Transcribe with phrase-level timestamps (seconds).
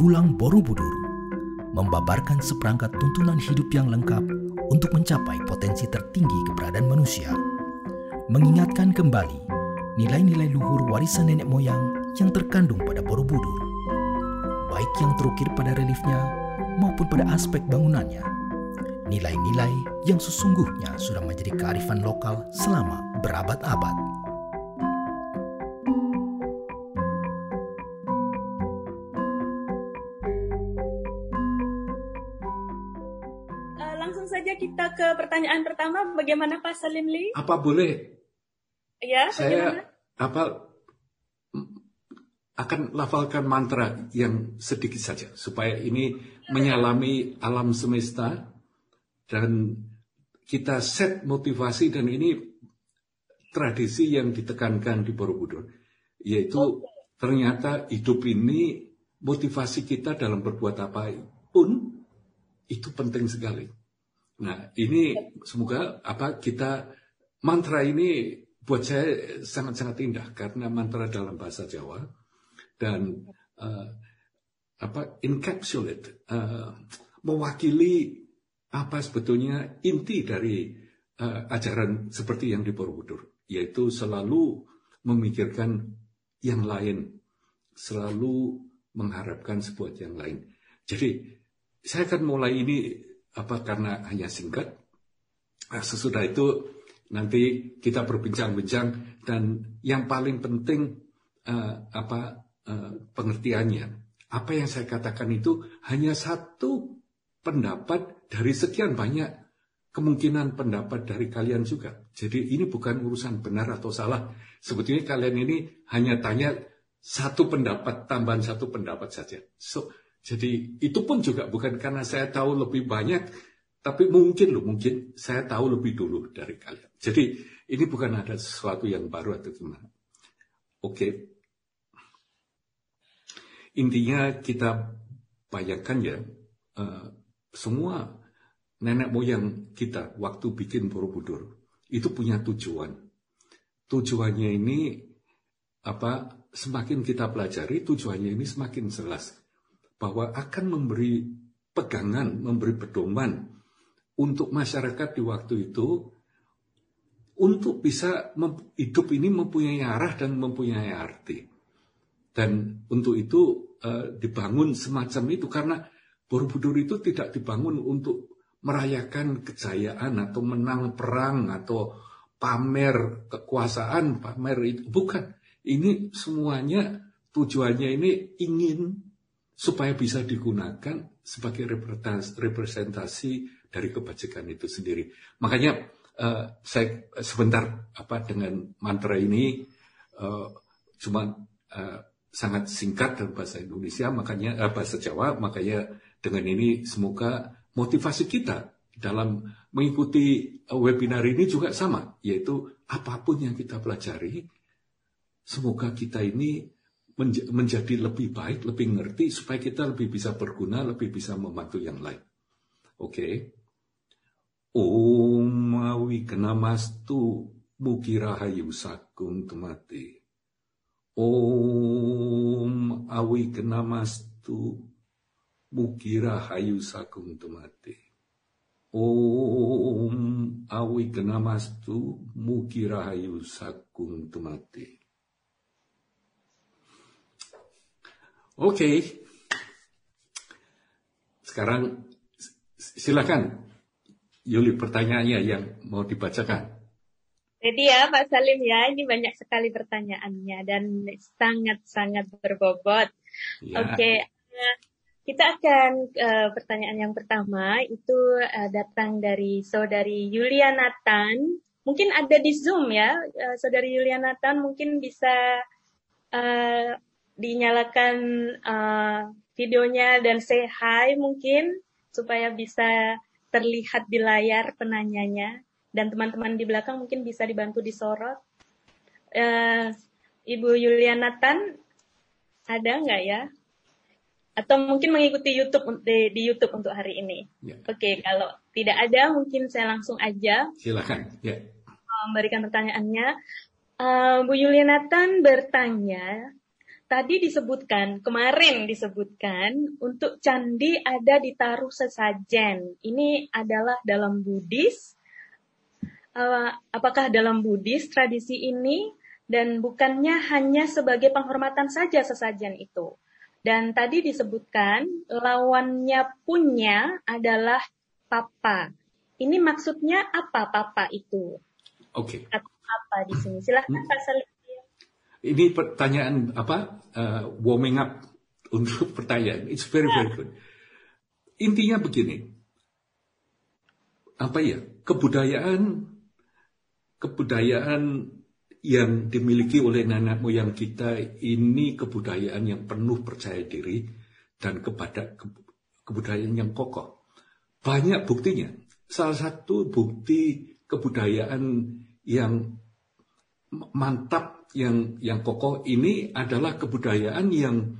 [0.00, 0.96] Piulang Borobudur
[1.76, 4.24] membabarkan seperangkat tuntunan hidup yang lengkap
[4.72, 7.28] untuk mencapai potensi tertinggi keberadaan manusia.
[8.32, 9.44] Mengingatkan kembali
[10.00, 13.60] nilai-nilai luhur warisan nenek moyang yang terkandung pada Borobudur.
[14.72, 16.32] Baik yang terukir pada reliefnya
[16.80, 18.24] maupun pada aspek bangunannya.
[19.04, 19.72] Nilai-nilai
[20.08, 24.19] yang sesungguhnya sudah menjadi kearifan lokal selama berabad-abad.
[35.70, 36.02] Pertama.
[36.18, 37.30] Bagaimana Pak Salim Lee?
[37.38, 38.18] Apa boleh
[39.00, 39.82] Ya, saya bagaimana?
[40.20, 40.42] apa
[42.60, 46.12] akan lafalkan mantra yang sedikit saja supaya ini
[46.52, 48.52] menyalami alam semesta
[49.24, 49.72] dan
[50.44, 52.36] kita set motivasi dan ini
[53.48, 55.64] tradisi yang ditekankan di Borobudur
[56.20, 56.84] yaitu
[57.16, 58.84] ternyata hidup ini
[59.24, 61.16] motivasi kita dalam berbuat apa
[61.48, 61.96] pun
[62.68, 63.79] itu penting sekali.
[64.40, 65.12] Nah, ini
[65.44, 66.88] semoga apa kita
[67.44, 72.00] mantra ini buat saya sangat-sangat indah karena mantra dalam bahasa Jawa
[72.80, 73.24] dan
[73.60, 73.86] uh,
[74.80, 76.72] apa encapsulate uh,
[77.24, 78.16] mewakili
[78.72, 80.72] apa sebetulnya inti dari
[81.20, 84.64] uh, ajaran seperti yang di Borobudur yaitu selalu
[85.04, 85.84] memikirkan
[86.40, 87.20] yang lain
[87.76, 88.60] selalu
[88.96, 90.44] mengharapkan sebuah yang lain.
[90.84, 91.40] Jadi
[91.80, 94.80] saya akan mulai ini apa karena hanya singkat
[95.70, 96.66] Nah, sesudah itu
[97.14, 98.86] nanti kita berbincang-bincang
[99.22, 100.98] dan yang paling penting
[101.46, 103.86] eh, apa eh, pengertiannya.
[104.30, 107.02] Apa yang saya katakan itu hanya satu
[107.42, 109.30] pendapat dari sekian banyak
[109.90, 111.98] kemungkinan pendapat dari kalian juga.
[112.14, 114.30] Jadi ini bukan urusan benar atau salah.
[114.62, 115.56] Sebetulnya kalian ini
[115.90, 116.54] hanya tanya
[117.00, 119.42] satu pendapat, tambahan satu pendapat saja.
[119.58, 119.90] So,
[120.20, 123.32] jadi itu pun juga bukan karena saya tahu lebih banyak,
[123.80, 126.92] tapi mungkin loh, mungkin saya tahu lebih dulu dari kalian.
[127.00, 127.24] Jadi
[127.72, 129.88] ini bukan ada sesuatu yang baru atau gimana.
[130.84, 131.08] Oke.
[133.80, 134.92] Intinya kita
[135.48, 136.16] bayangkan ya,
[136.76, 137.06] eh,
[137.56, 138.12] semua
[138.84, 142.92] nenek moyang kita waktu bikin Borobudur itu punya tujuan.
[143.88, 145.00] Tujuannya ini
[145.88, 146.36] apa?
[146.50, 149.39] Semakin kita pelajari, tujuannya ini semakin jelas
[150.00, 151.28] bahwa akan memberi
[151.76, 153.44] pegangan, memberi pedoman
[154.16, 155.88] untuk masyarakat di waktu itu
[157.40, 158.32] untuk bisa
[158.76, 161.44] hidup ini mempunyai arah dan mempunyai arti.
[162.32, 165.76] Dan untuk itu uh, dibangun semacam itu karena
[166.30, 171.90] Borobudur itu tidak dibangun untuk merayakan kejayaan atau menang perang atau
[172.38, 175.34] pamer kekuasaan, pamer itu bukan.
[175.66, 177.02] Ini semuanya
[177.34, 178.10] tujuannya ini
[178.46, 179.09] ingin
[179.60, 181.68] supaya bisa digunakan sebagai
[182.32, 183.32] representasi
[183.68, 185.12] dari kebajikan itu sendiri.
[185.44, 185.84] Makanya
[186.16, 189.60] uh, saya sebentar apa dengan mantra ini
[190.16, 190.48] uh,
[190.96, 191.28] cuma
[191.76, 191.98] uh,
[192.32, 195.92] sangat singkat dalam bahasa Indonesia, makanya uh, bahasa Jawa, makanya
[196.24, 199.44] dengan ini semoga motivasi kita dalam
[199.76, 204.40] mengikuti webinar ini juga sama, yaitu apa pun yang kita pelajari,
[205.44, 206.79] semoga kita ini
[207.52, 212.20] menjadi lebih baik, lebih ngerti, supaya kita lebih bisa berguna, lebih bisa membantu yang lain.
[213.00, 213.12] Oke.
[213.12, 213.34] Okay.
[214.70, 217.42] Om awi kenamastu
[217.82, 220.14] mugi rahayu sakung temati.
[221.18, 222.74] Om
[223.10, 224.78] awi kenamastu
[225.74, 227.98] mugi rahayu sakung temati.
[228.94, 230.16] Om
[230.70, 234.99] awi kenamastu mugi rahayu sakung temati.
[238.60, 238.76] Oke.
[238.76, 238.96] Okay.
[241.40, 242.04] Sekarang
[242.76, 243.64] silakan
[244.44, 246.68] Yuli pertanyaannya yang mau dibacakan.
[247.60, 250.84] Jadi ya Pak Salim ya, ini banyak sekali pertanyaannya dan
[251.40, 253.08] sangat-sangat berbobot.
[253.64, 253.80] Ya.
[253.80, 254.16] Oke, okay.
[255.24, 261.64] kita akan uh, pertanyaan yang pertama itu uh, datang dari saudari Yulia Nathan.
[261.84, 265.60] Mungkin ada di Zoom ya, uh, saudari Yulia Nathan mungkin bisa
[266.32, 266.96] uh,
[267.40, 268.16] dinyalakan
[268.60, 271.80] uh, videonya dan say hi mungkin
[272.12, 273.16] supaya bisa
[273.48, 278.38] terlihat di layar penanyanya dan teman-teman di belakang mungkin bisa dibantu disorot.
[279.32, 279.90] Uh,
[280.46, 281.80] Ibu Yuliana Tan
[282.68, 283.40] ada nggak ya?
[284.54, 287.46] Atau mungkin mengikuti YouTube di, di YouTube untuk hari ini?
[287.62, 287.78] Ya.
[287.86, 290.68] Oke, okay, kalau tidak ada mungkin saya langsung aja.
[290.78, 291.26] Silakan.
[291.40, 291.64] Ya.
[292.28, 293.26] Memberikan pertanyaannya.
[294.00, 296.54] Uh, Bu Yuliana Tan bertanya,
[297.10, 302.94] tadi disebutkan, kemarin disebutkan untuk candi ada ditaruh sesajen.
[303.02, 305.18] Ini adalah dalam Buddhis.
[306.30, 309.10] Uh, apakah dalam Buddhis tradisi ini
[309.50, 313.18] dan bukannya hanya sebagai penghormatan saja sesajen itu.
[313.60, 317.82] Dan tadi disebutkan lawannya punya adalah
[318.30, 318.94] papa.
[319.42, 321.58] Ini maksudnya apa papa itu?
[322.14, 322.46] Oke.
[322.46, 322.62] Okay.
[322.90, 323.58] Apa di sini?
[323.58, 324.06] Silahkan hmm.
[324.06, 324.48] Pak Salim.
[325.40, 327.00] Ini pertanyaan apa?
[327.10, 328.22] Uh, warming up
[328.76, 329.66] untuk pertanyaan.
[329.72, 330.50] It's very very good.
[331.60, 332.48] Intinya begini.
[334.40, 334.80] Apa ya?
[335.04, 336.10] Kebudayaan
[337.20, 338.32] kebudayaan
[338.80, 344.08] yang dimiliki oleh nenek moyang kita ini kebudayaan yang penuh percaya diri
[344.56, 345.44] dan kepada ke,
[346.08, 347.28] kebudayaan yang kokoh.
[347.84, 348.72] Banyak buktinya.
[349.04, 351.62] Salah satu bukti kebudayaan
[352.24, 352.79] yang
[353.70, 357.98] mantap yang yang kokoh ini adalah kebudayaan yang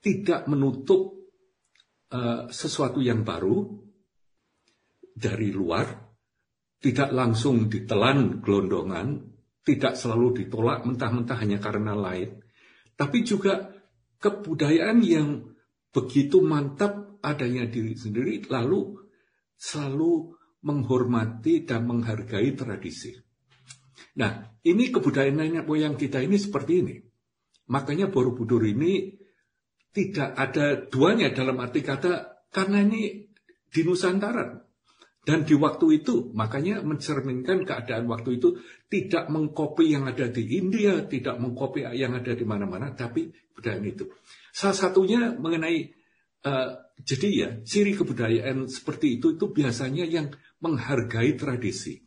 [0.00, 1.14] tidak menutup
[2.10, 3.66] uh, sesuatu yang baru
[5.12, 5.86] dari luar,
[6.80, 12.40] tidak langsung ditelan gelondongan, tidak selalu ditolak mentah-mentah hanya karena lain,
[12.96, 13.68] tapi juga
[14.20, 15.44] kebudayaan yang
[15.92, 18.96] begitu mantap adanya diri sendiri, lalu
[19.60, 20.32] selalu
[20.64, 23.12] menghormati dan menghargai tradisi.
[24.18, 26.96] Nah, ini kebudayaan nenek moyang kita ini seperti ini.
[27.70, 29.14] Makanya Borobudur ini
[29.90, 33.26] tidak ada duanya dalam arti kata karena ini
[33.70, 34.70] di Nusantara.
[35.20, 38.56] Dan di waktu itu, makanya mencerminkan keadaan waktu itu
[38.88, 44.08] tidak mengkopi yang ada di India, tidak mengkopi yang ada di mana-mana, tapi kebudayaan itu.
[44.48, 45.92] Salah satunya mengenai,
[46.48, 46.72] uh,
[47.04, 50.32] jadi ya, ciri kebudayaan seperti itu, itu biasanya yang
[50.64, 52.00] menghargai tradisi.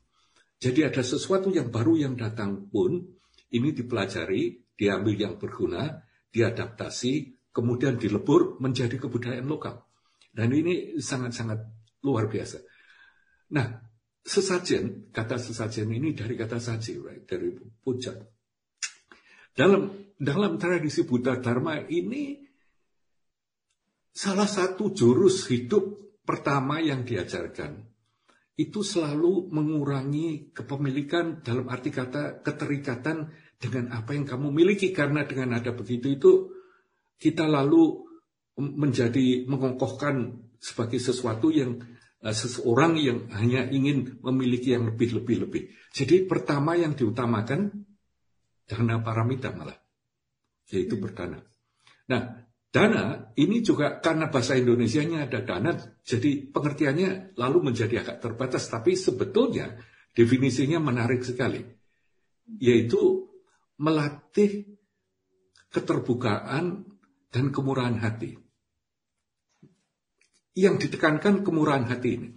[0.63, 3.03] Jadi ada sesuatu yang baru yang datang pun
[3.51, 5.91] ini dipelajari, diambil yang berguna,
[6.31, 9.83] diadaptasi, kemudian dilebur menjadi kebudayaan lokal.
[10.31, 11.59] Dan ini sangat-sangat
[12.07, 12.63] luar biasa.
[13.51, 13.75] Nah,
[14.23, 17.27] sesajen, kata sesajen ini dari kata saji, right?
[17.27, 17.51] dari
[17.83, 18.23] puncak.
[19.51, 22.39] Dalam dalam tradisi Buddha Dharma ini
[24.15, 27.92] salah satu jurus hidup pertama yang diajarkan
[28.53, 35.57] itu selalu mengurangi kepemilikan dalam arti kata keterikatan dengan apa yang kamu miliki karena dengan
[35.57, 36.31] ada begitu itu
[37.17, 38.05] kita lalu
[38.59, 41.81] menjadi mengokohkan sebagai sesuatu yang
[42.21, 45.63] uh, seseorang yang hanya ingin memiliki yang lebih lebih lebih.
[45.89, 47.73] Jadi pertama yang diutamakan
[48.69, 49.75] dana paramita malah
[50.69, 51.41] yaitu berdana.
[52.07, 52.42] Nah,
[52.73, 58.65] Dana ini juga karena bahasa Indonesia-nya ada dana, jadi pengertiannya lalu menjadi agak terbatas.
[58.65, 59.77] Tapi sebetulnya
[60.17, 61.61] definisinya menarik sekali,
[62.57, 63.29] yaitu
[63.77, 64.73] melatih
[65.69, 66.89] keterbukaan
[67.29, 68.41] dan kemurahan hati.
[70.57, 72.29] Yang ditekankan kemurahan hati ini.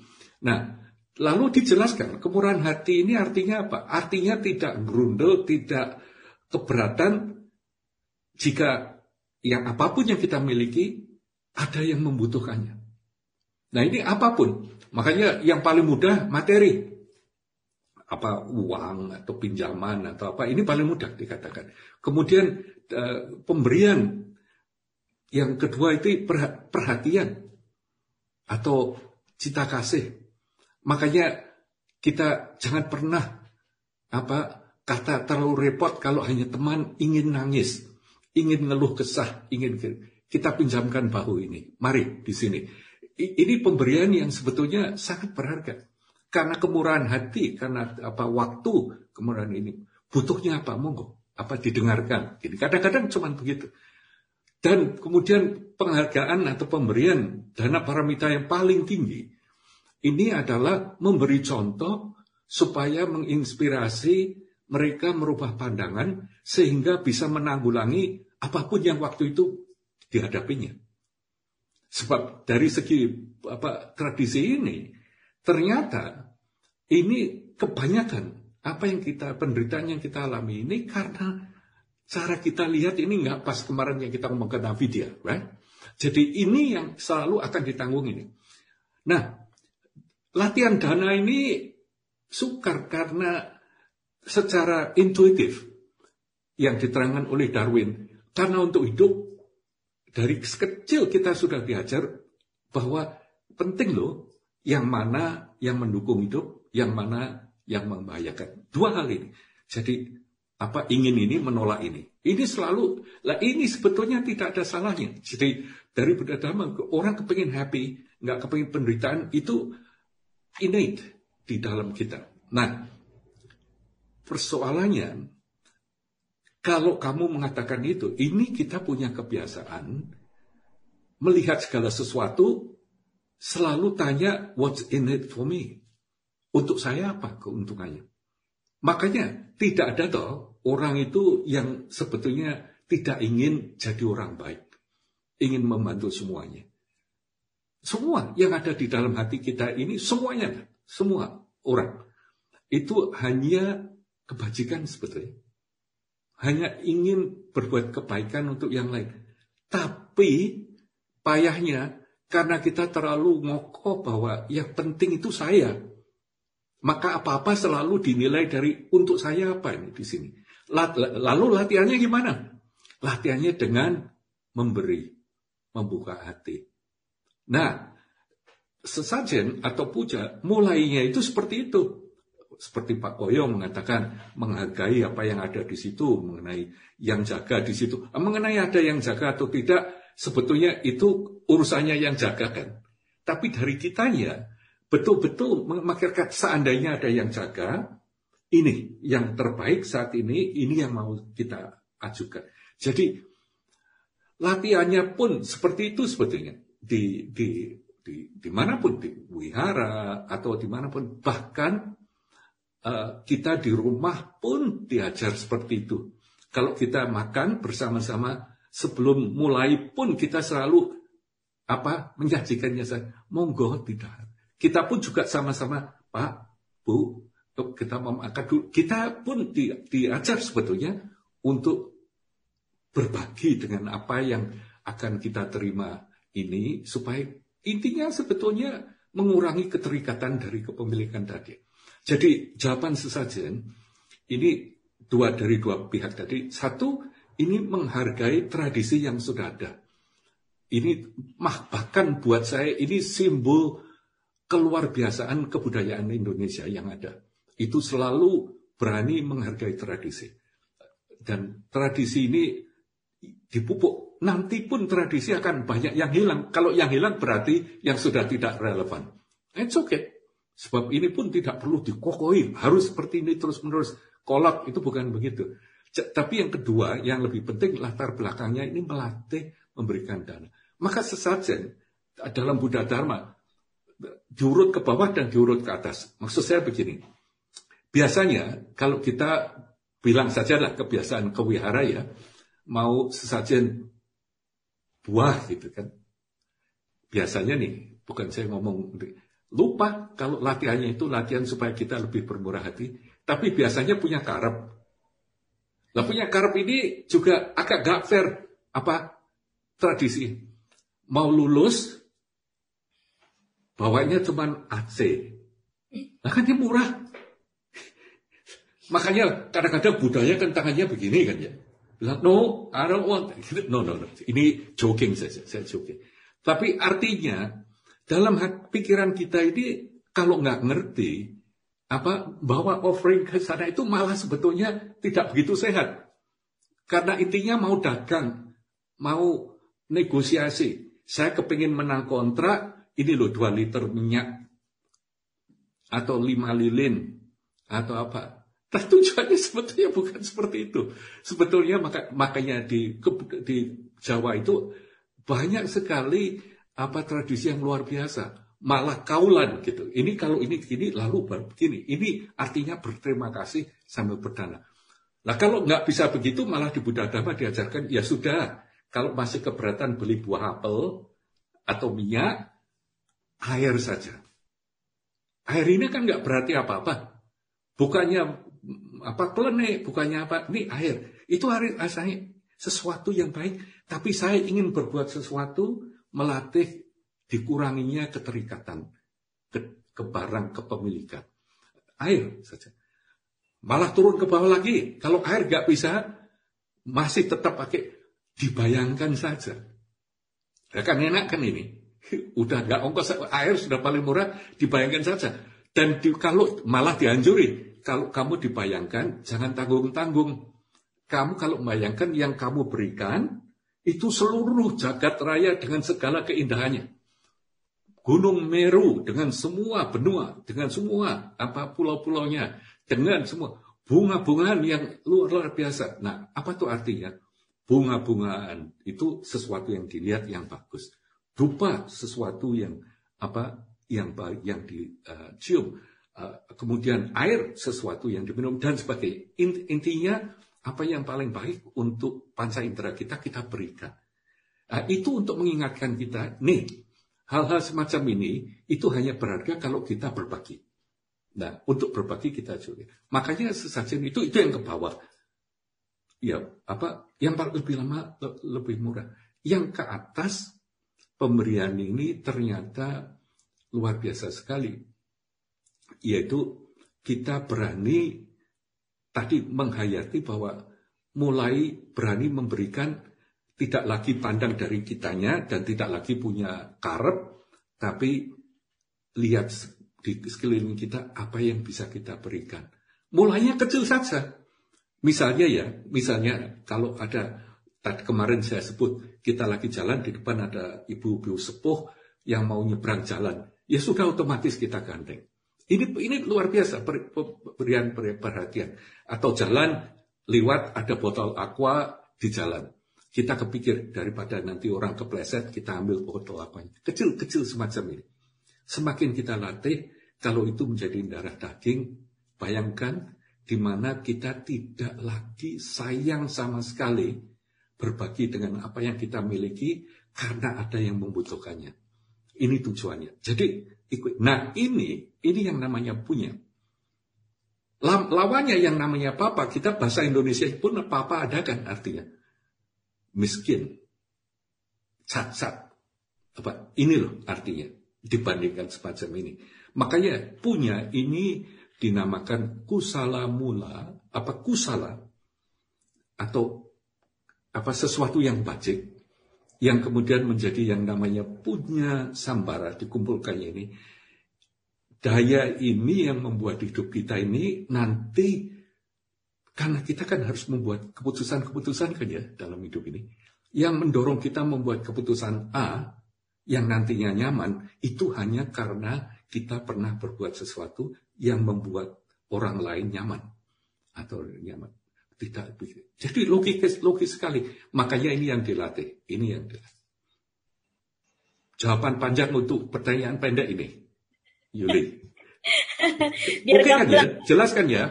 [0.44, 0.84] Nah,
[1.16, 3.88] lalu dijelaskan kemurahan hati ini artinya apa?
[3.88, 5.96] Artinya tidak grundel, tidak
[6.52, 7.40] keberatan
[8.36, 8.95] jika
[9.46, 11.06] yang apa pun yang kita miliki,
[11.54, 12.74] ada yang membutuhkannya.
[13.70, 14.66] Nah ini apa pun.
[14.90, 16.82] Makanya yang paling mudah materi.
[18.06, 20.50] Apa uang atau pinjaman atau apa.
[20.50, 21.70] Ini paling mudah dikatakan.
[22.02, 22.44] Kemudian
[22.90, 24.26] eh, pemberian.
[25.30, 26.26] Yang kedua itu
[26.70, 27.46] perhatian.
[28.46, 28.98] Atau
[29.38, 30.10] cita kasih.
[30.86, 31.42] Makanya
[31.98, 33.24] kita jangan pernah
[34.14, 34.38] apa
[34.86, 37.82] kata terlalu repot kalau hanya teman ingin nangis
[38.36, 39.80] ingin ngeluh kesah, ingin
[40.28, 41.72] kita pinjamkan bahu ini.
[41.80, 42.60] Mari di sini.
[43.16, 45.88] Ini pemberian yang sebetulnya sangat berharga.
[46.28, 49.72] Karena kemurahan hati, karena apa waktu kemurahan ini.
[50.12, 50.76] Butuhnya apa?
[50.76, 51.32] Monggo.
[51.32, 52.36] Apa didengarkan.
[52.44, 53.72] Ini kadang-kadang cuma begitu.
[54.60, 59.24] Dan kemudian penghargaan atau pemberian dana paramita yang paling tinggi.
[60.04, 64.16] Ini adalah memberi contoh supaya menginspirasi
[64.66, 69.64] mereka merubah pandangan sehingga bisa menanggulangi apa pun yang waktu itu
[70.12, 70.72] dihadapinya.
[71.86, 73.08] Sebab dari segi
[73.46, 74.90] apa tradisi ini
[75.40, 76.34] ternyata
[76.92, 78.24] ini kebanyakan
[78.66, 81.46] apa yang kita penderitaan yang kita alami ini karena
[82.06, 85.46] cara kita lihat ini nggak pas kemarin yang kita ngomong ke Nvidia, right?
[85.96, 88.26] Jadi ini yang selalu akan ditanggung ini.
[89.06, 89.22] Nah,
[90.34, 91.70] latihan dana ini
[92.26, 93.46] sukar karena
[94.26, 95.62] secara intuitif
[96.58, 99.12] yang diterangkan oleh Darwin karena untuk hidup,
[100.12, 102.04] dari kecil kita sudah diajar
[102.68, 103.16] bahwa
[103.56, 104.28] penting loh
[104.60, 108.68] yang mana yang mendukung hidup, yang mana yang membahayakan.
[108.68, 109.32] Dua hal ini.
[109.64, 110.12] Jadi
[110.60, 112.04] apa ingin ini menolak ini.
[112.26, 115.16] Ini selalu lah ini sebetulnya tidak ada salahnya.
[115.24, 115.64] Jadi
[115.96, 119.72] dari Buddha Dhamma orang kepingin happy, nggak kepingin penderitaan itu
[120.60, 122.24] innate di dalam kita.
[122.52, 122.84] Nah,
[124.24, 125.35] persoalannya
[126.66, 129.86] kalau kamu mengatakan itu, ini kita punya kebiasaan
[131.22, 132.74] melihat segala sesuatu
[133.38, 135.86] selalu tanya what's in it for me.
[136.50, 138.02] Untuk saya apa keuntungannya?
[138.82, 140.30] Makanya tidak ada toh
[140.66, 144.66] orang itu yang sebetulnya tidak ingin jadi orang baik.
[145.38, 146.66] Ingin membantu semuanya.
[147.78, 150.50] Semua yang ada di dalam hati kita ini semuanya,
[150.82, 151.30] semua
[151.62, 152.10] orang.
[152.66, 153.86] Itu hanya
[154.26, 155.45] kebajikan sebetulnya
[156.44, 159.08] hanya ingin berbuat kebaikan untuk yang lain.
[159.72, 160.64] Tapi
[161.24, 161.96] payahnya
[162.28, 165.72] karena kita terlalu ngokoh bahwa yang penting itu saya.
[166.84, 170.28] Maka apa-apa selalu dinilai dari untuk saya apa ini di sini.
[170.70, 172.32] Lalu latihannya gimana?
[173.00, 174.06] Latihannya dengan
[174.54, 175.08] memberi,
[175.74, 176.62] membuka hati.
[177.50, 177.96] Nah,
[178.86, 182.05] sesajen atau puja mulainya itu seperti itu
[182.56, 188.08] seperti Pak Koyo mengatakan menghargai apa yang ada di situ mengenai yang jaga di situ.
[188.12, 192.68] Ah, mengenai ada yang jaga atau tidak sebetulnya itu urusannya yang jaga kan.
[193.26, 194.48] Tapi dari kitanya
[194.88, 198.00] betul-betul memikirkan seandainya ada yang jaga
[198.54, 202.46] ini yang terbaik saat ini ini yang mau kita ajukan.
[202.80, 203.20] Jadi
[204.40, 206.56] latihannya pun seperti itu sebetulnya.
[206.80, 211.95] Di di di di mana pun di wihara atau di mana pun bahkan Eh,
[213.26, 216.12] kita di rumah pun diajar seperti itu.
[216.50, 220.94] Kalau kita makan bersama-sama sebelum mulai pun kita selalu
[221.66, 224.30] apa menyajikannya saya monggo tidak.
[224.56, 226.32] Kita pun juga sama-sama Pak,
[226.86, 228.62] Bu, kita mau makan dulu.
[228.70, 230.96] Kita pun di, diajar sebetulnya
[231.44, 231.96] untuk
[232.94, 234.48] berbagi dengan apa yang
[234.86, 236.00] akan kita terima
[236.32, 237.20] ini supaya
[237.68, 238.80] intinya sebetulnya
[239.12, 241.65] mengurangi keterikatan dari kepemilikan tadi.
[242.06, 243.66] Jadi jawaban sesajen
[244.30, 244.78] ini
[245.10, 246.54] dua dari dua pihak tadi.
[246.54, 247.02] Satu,
[247.42, 249.74] ini menghargai tradisi yang sudah ada.
[250.70, 251.02] Ini
[251.42, 253.82] mah bahkan buat saya ini simbol
[254.46, 257.26] keluar biasaan kebudayaan Indonesia yang ada.
[257.58, 260.30] Itu selalu berani menghargai tradisi.
[261.18, 262.44] Dan tradisi ini
[263.50, 264.22] dipupuk.
[264.22, 266.48] Nanti pun tradisi akan banyak yang hilang.
[266.54, 269.10] Kalau yang hilang berarti yang sudah tidak relevan.
[269.52, 270.15] It's okay.
[270.56, 273.92] Sebab ini pun tidak perlu dikokohi, harus seperti ini terus-menerus.
[274.24, 275.60] Kolak itu bukan begitu.
[275.92, 280.48] Tapi yang kedua, yang lebih penting latar belakangnya ini melatih memberikan dana.
[280.80, 281.76] Maka sesajen
[282.32, 283.36] dalam Buddha Dharma
[284.28, 286.16] diurut ke bawah dan diurut ke atas.
[286.20, 287.00] Maksud saya begini.
[287.92, 289.56] Biasanya kalau kita
[290.00, 292.02] bilang saja lah kebiasaan kewihara ya,
[292.68, 293.92] mau sesajen
[295.00, 295.92] buah gitu kan.
[297.08, 298.98] Biasanya nih, bukan saya ngomong
[299.54, 302.98] Lupa kalau latihannya itu latihan supaya kita lebih bermurah hati.
[303.22, 304.56] Tapi biasanya punya karep.
[305.94, 308.26] Lah punya karep ini juga agak gak fair.
[308.74, 309.16] Apa?
[309.78, 310.34] Tradisi.
[311.06, 311.94] Mau lulus,
[313.78, 314.98] bawanya cuma AC.
[315.94, 317.06] Nah kan dia murah.
[318.90, 321.52] Makanya kadang-kadang budaya kan tangannya begini kan ya.
[321.96, 323.32] Bilang, no, I don't want.
[323.72, 324.06] No, no, no.
[324.20, 325.96] Ini joking saja, saya joking.
[326.44, 327.65] Tapi artinya
[328.06, 328.38] dalam
[328.70, 331.36] pikiran kita ini kalau nggak ngerti
[331.86, 336.06] apa bahwa offering ke sana itu malah sebetulnya tidak begitu sehat.
[336.86, 338.54] Karena intinya mau dagang,
[339.02, 339.58] mau
[339.90, 341.02] negosiasi.
[341.06, 344.50] Saya kepingin menang kontrak, ini loh 2 liter minyak.
[345.90, 347.22] Atau 5 lilin.
[347.70, 348.46] Atau apa.
[348.66, 350.90] Tapi tujuannya sebetulnya bukan seperti itu.
[351.22, 352.98] Sebetulnya maka, makanya di,
[353.46, 353.58] di
[354.02, 354.74] Jawa itu
[355.22, 356.38] banyak sekali
[356.76, 358.44] apa tradisi yang luar biasa?
[358.60, 359.88] Malah kaulan gitu.
[359.88, 361.88] Ini kalau ini gini lalu begini.
[361.88, 364.60] Ini artinya berterima kasih sambil berdana.
[365.26, 368.62] Nah kalau nggak bisa begitu malah di Buddha Dhamma diajarkan ya sudah
[368.94, 371.04] kalau masih keberatan beli buah apel
[371.66, 372.54] atau minyak
[373.42, 374.14] air saja.
[375.50, 377.22] Air ini kan nggak berarti apa-apa.
[377.76, 378.22] Bukannya
[379.04, 381.24] apa klenik bukannya apa ini air.
[381.26, 386.88] Itu hari asalnya sesuatu yang baik tapi saya ingin berbuat sesuatu melatih
[387.28, 388.88] dikuranginya keterikatan
[389.52, 391.22] ke, ke barang kepemilikan.
[392.00, 392.72] Air saja.
[393.66, 394.96] Malah turun ke bawah lagi.
[394.96, 396.16] Kalau air nggak bisa,
[396.88, 397.92] masih tetap pakai
[398.36, 399.60] dibayangkan saja.
[400.72, 401.84] Ya kan enak kan ini.
[402.40, 405.36] Udah nggak ongkos air sudah paling murah, dibayangkan saja.
[405.76, 410.56] Dan di, kalau malah dianjuri, kalau kamu dibayangkan, jangan tanggung-tanggung.
[411.06, 413.45] Kamu kalau membayangkan yang kamu berikan,
[413.86, 416.90] itu seluruh jagat raya dengan segala keindahannya.
[418.02, 426.02] Gunung Meru dengan semua benua, dengan semua apa pulau-pulaunya, dengan semua bunga-bungaan yang luar biasa.
[426.02, 427.14] Nah, apa tuh artinya?
[427.66, 430.94] Bunga-bungaan itu sesuatu yang dilihat yang bagus.
[431.34, 432.78] Dupa sesuatu yang
[433.18, 433.58] apa
[433.90, 435.78] yang yang dicium.
[436.16, 439.34] Uh, kemudian air sesuatu yang diminum dan sebagainya.
[439.68, 440.14] Intinya
[440.66, 443.94] apa yang paling baik untuk panca indera kita, kita berikan.
[444.66, 446.66] Nah, itu untuk mengingatkan kita, nih,
[447.30, 450.58] hal-hal semacam ini, itu hanya berharga kalau kita berbagi.
[451.38, 452.82] Nah, untuk berbagi kita juga.
[453.14, 454.98] Makanya sesajen itu, itu yang ke bawah.
[456.18, 459.06] Ya, apa, yang lebih lama, lebih murah.
[459.46, 460.50] Yang ke atas,
[461.14, 463.14] pemberian ini ternyata
[463.70, 464.74] luar biasa sekali.
[466.02, 466.66] Yaitu,
[467.06, 468.25] kita berani
[469.16, 470.60] tadi menghayati bahwa
[471.16, 473.00] mulai berani memberikan
[473.56, 477.48] tidak lagi pandang dari kitanya dan tidak lagi punya karep,
[477.80, 478.28] tapi
[479.16, 479.48] lihat
[480.04, 482.68] di sekeliling kita apa yang bisa kita berikan.
[483.16, 484.36] Mulainya kecil saja.
[485.00, 487.40] Misalnya ya, misalnya kalau ada
[487.80, 491.88] tadi kemarin saya sebut kita lagi jalan di depan ada ibu-ibu sepuh
[492.28, 495.24] yang mau nyebrang jalan, ya sudah otomatis kita gandeng.
[495.66, 498.78] Ini ini luar biasa pemberian perhatian.
[499.10, 499.82] Atau jalan
[500.30, 502.70] lewat ada botol aqua di jalan.
[503.10, 506.62] Kita kepikir daripada nanti orang kepleset kita ambil botol aqua.
[506.62, 508.04] Kecil-kecil semacam ini.
[508.66, 511.98] Semakin kita latih, kalau itu menjadi darah daging,
[512.38, 513.14] bayangkan
[513.46, 517.14] di mana kita tidak lagi sayang sama sekali
[517.78, 521.72] berbagi dengan apa yang kita miliki karena ada yang membutuhkannya.
[522.36, 523.22] Ini tujuannya.
[523.22, 524.18] Jadi ikut.
[524.18, 526.34] Nah ini, ini yang namanya punya.
[527.86, 532.02] Lawannya yang namanya papa, kita bahasa Indonesia pun papa ada kan artinya.
[533.14, 533.76] Miskin.
[535.06, 535.70] Cacat.
[536.40, 536.72] Apa?
[536.74, 537.68] Ini loh artinya.
[538.00, 539.32] Dibandingkan semacam ini.
[539.76, 541.44] Makanya punya ini
[541.76, 543.92] dinamakan kusala mula.
[544.10, 544.96] Apa kusala?
[546.16, 546.72] Atau
[547.52, 548.95] apa sesuatu yang bajik
[549.62, 553.64] yang kemudian menjadi yang namanya punya sambara dikumpulkannya ini
[555.00, 558.52] daya ini yang membuat hidup kita ini nanti
[559.56, 563.08] karena kita kan harus membuat keputusan-keputusan kan ya dalam hidup ini
[563.56, 565.96] yang mendorong kita membuat keputusan A
[566.46, 571.96] yang nantinya nyaman itu hanya karena kita pernah berbuat sesuatu yang membuat
[572.30, 573.22] orang lain nyaman
[573.96, 574.70] atau nyaman
[575.16, 575.56] tidak
[575.96, 577.40] Jadi logis, logis sekali.
[577.72, 579.04] Makanya ini yang dilatih.
[579.08, 579.76] Ini yang dilatih.
[581.56, 583.66] Jawaban panjang untuk pertanyaan pendek ini.
[584.52, 584.82] Yuli.
[586.46, 587.02] Biar Oke kan ya?
[587.24, 587.84] Jelaskan ya?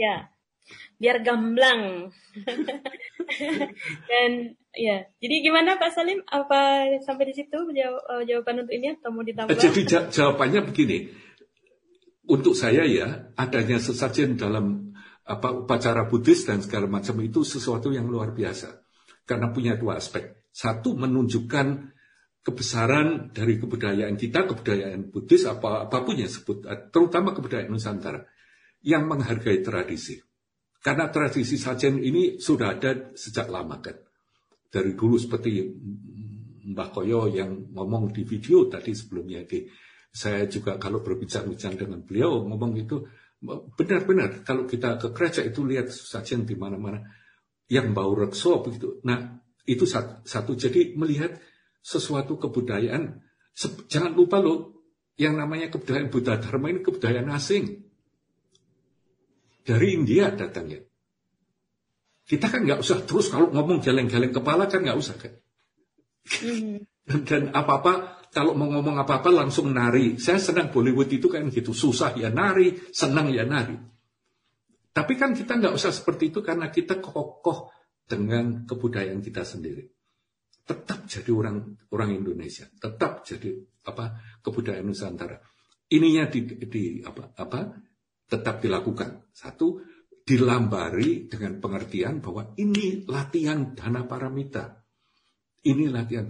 [0.00, 0.32] Ya.
[0.96, 2.08] Biar gamblang.
[4.08, 6.24] Dan ya, jadi gimana Pak Salim?
[6.24, 9.52] Apa sampai di situ eh, jawaban untuk ini atau mau ditambah?
[9.56, 10.98] Jadi jawabannya begini.
[12.30, 14.89] Untuk saya ya, adanya sesajen dalam
[15.30, 18.82] apa upacara Buddhis dan segala macam itu sesuatu yang luar biasa
[19.22, 20.50] karena punya dua aspek.
[20.50, 21.66] Satu menunjukkan
[22.42, 28.26] kebesaran dari kebudayaan kita, kebudayaan Buddhis apa apa pun yang sebut, terutama kebudayaan Nusantara
[28.82, 30.18] yang menghargai tradisi.
[30.80, 33.94] Karena tradisi sajen ini sudah ada sejak lama kan.
[34.66, 35.60] Dari dulu seperti
[36.70, 39.44] Mbah Koyo yang ngomong di video tadi sebelumnya.
[40.10, 43.04] Saya juga kalau berbicara-bicara dengan beliau ngomong itu
[43.40, 47.00] benar-benar kalau kita ke gereja itu lihat sajian di mana-mana
[47.72, 49.00] yang bau rekso begitu.
[49.06, 50.52] Nah, itu satu.
[50.58, 51.38] Jadi melihat
[51.80, 53.24] sesuatu kebudayaan
[53.88, 54.84] jangan lupa loh
[55.16, 57.64] yang namanya kebudayaan Buddha Dharma ini kebudayaan asing.
[59.60, 60.80] Dari India datangnya.
[62.24, 65.34] Kita kan nggak usah terus kalau ngomong geleng-geleng kepala kan nggak usah kan.
[66.20, 66.84] Mm.
[67.26, 70.14] dan apa-apa kalau mau ngomong apa-apa langsung nari.
[70.16, 71.74] Saya senang Bollywood itu kan gitu.
[71.74, 73.74] Susah ya nari, senang ya nari.
[74.90, 77.70] Tapi kan kita nggak usah seperti itu karena kita kokoh
[78.06, 79.86] dengan kebudayaan kita sendiri.
[80.62, 81.56] Tetap jadi orang
[81.90, 83.54] orang Indonesia, tetap jadi
[83.86, 85.38] apa kebudayaan Nusantara.
[85.90, 87.74] Ininya di, di apa apa
[88.30, 89.30] tetap dilakukan.
[89.34, 89.82] Satu
[90.22, 94.78] dilambari dengan pengertian bahwa ini latihan dana paramita.
[95.60, 96.24] Ini latihan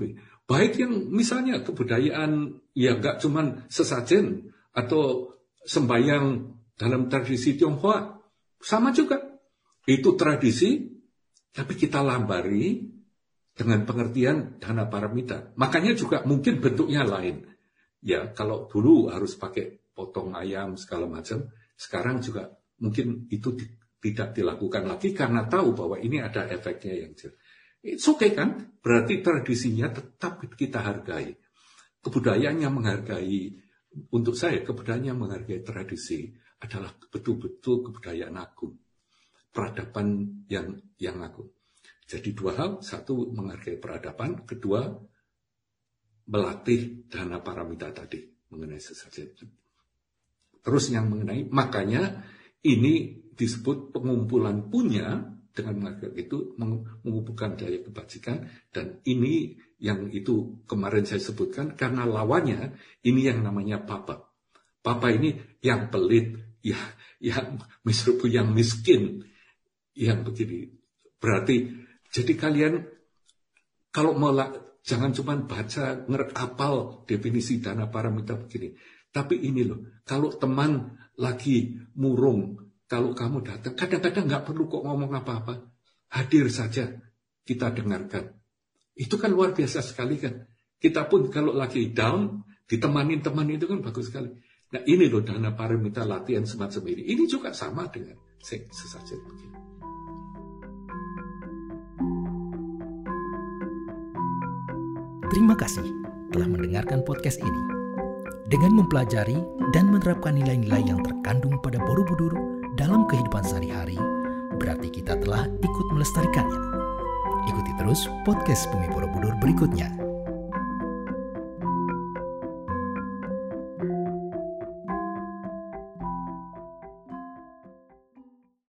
[0.50, 5.30] Baik yang misalnya kebudayaan ya nggak cuman sesajen atau
[5.62, 6.26] sembayang
[6.74, 8.18] dalam tradisi Tionghoa.
[8.58, 9.22] Sama juga.
[9.86, 10.90] Itu tradisi,
[11.54, 12.82] tapi kita lambari
[13.54, 15.54] dengan pengertian dana paramita.
[15.54, 17.46] Makanya juga mungkin bentuknya lain.
[18.02, 21.46] Ya, kalau dulu harus pakai potong ayam segala macam.
[21.78, 22.50] Sekarang juga
[22.82, 23.56] mungkin itu
[24.00, 27.39] tidak dilakukan lagi karena tahu bahwa ini ada efeknya yang jelas.
[27.80, 28.76] It's okay kan?
[28.80, 31.32] Berarti tradisinya tetap kita hargai.
[32.00, 33.56] Kebudayaan yang menghargai,
[34.12, 38.76] untuk saya kebudayaan yang menghargai tradisi adalah betul-betul kebudayaan agung.
[39.50, 41.50] Peradaban yang yang agung.
[42.06, 44.86] Jadi dua hal, satu menghargai peradaban, kedua
[46.30, 49.34] melatih dana paramita tadi mengenai sesajen.
[50.60, 52.22] Terus yang mengenai, makanya
[52.62, 56.54] ini disebut pengumpulan punya dengan menghargai itu
[57.02, 63.82] mengumpulkan daya kebajikan dan ini yang itu kemarin saya sebutkan karena lawannya ini yang namanya
[63.82, 64.30] papa.
[64.80, 66.78] Papa ini yang pelit, ya,
[67.20, 69.24] yang misrupu, yang miskin,
[69.96, 70.72] yang begini.
[71.20, 71.68] Berarti
[72.08, 72.74] jadi kalian
[73.90, 74.32] kalau mau
[74.80, 78.72] jangan cuma baca ngerapal definisi dana paramita begini.
[79.10, 85.14] Tapi ini loh, kalau teman lagi murung, kalau kamu datang, kadang-kadang nggak perlu kok ngomong
[85.14, 85.62] apa-apa.
[86.11, 86.90] Hadir saja,
[87.46, 88.35] kita dengarkan.
[88.98, 90.42] Itu kan luar biasa sekali kan.
[90.74, 94.35] Kita pun kalau lagi down, ditemanin teman itu kan bagus sekali.
[94.74, 97.14] Nah ini loh dana paramita latihan semacam ini.
[97.14, 99.59] Ini juga sama dengan sesajen begini.
[105.31, 105.87] Terima kasih
[106.35, 107.62] telah mendengarkan podcast ini.
[108.50, 109.38] Dengan mempelajari
[109.70, 114.00] dan menerapkan nilai-nilai yang terkandung pada Borobudur dalam kehidupan sehari-hari,
[114.56, 116.80] berarti kita telah ikut melestarikannya.
[117.52, 119.92] Ikuti terus podcast Bumi Borobudur berikutnya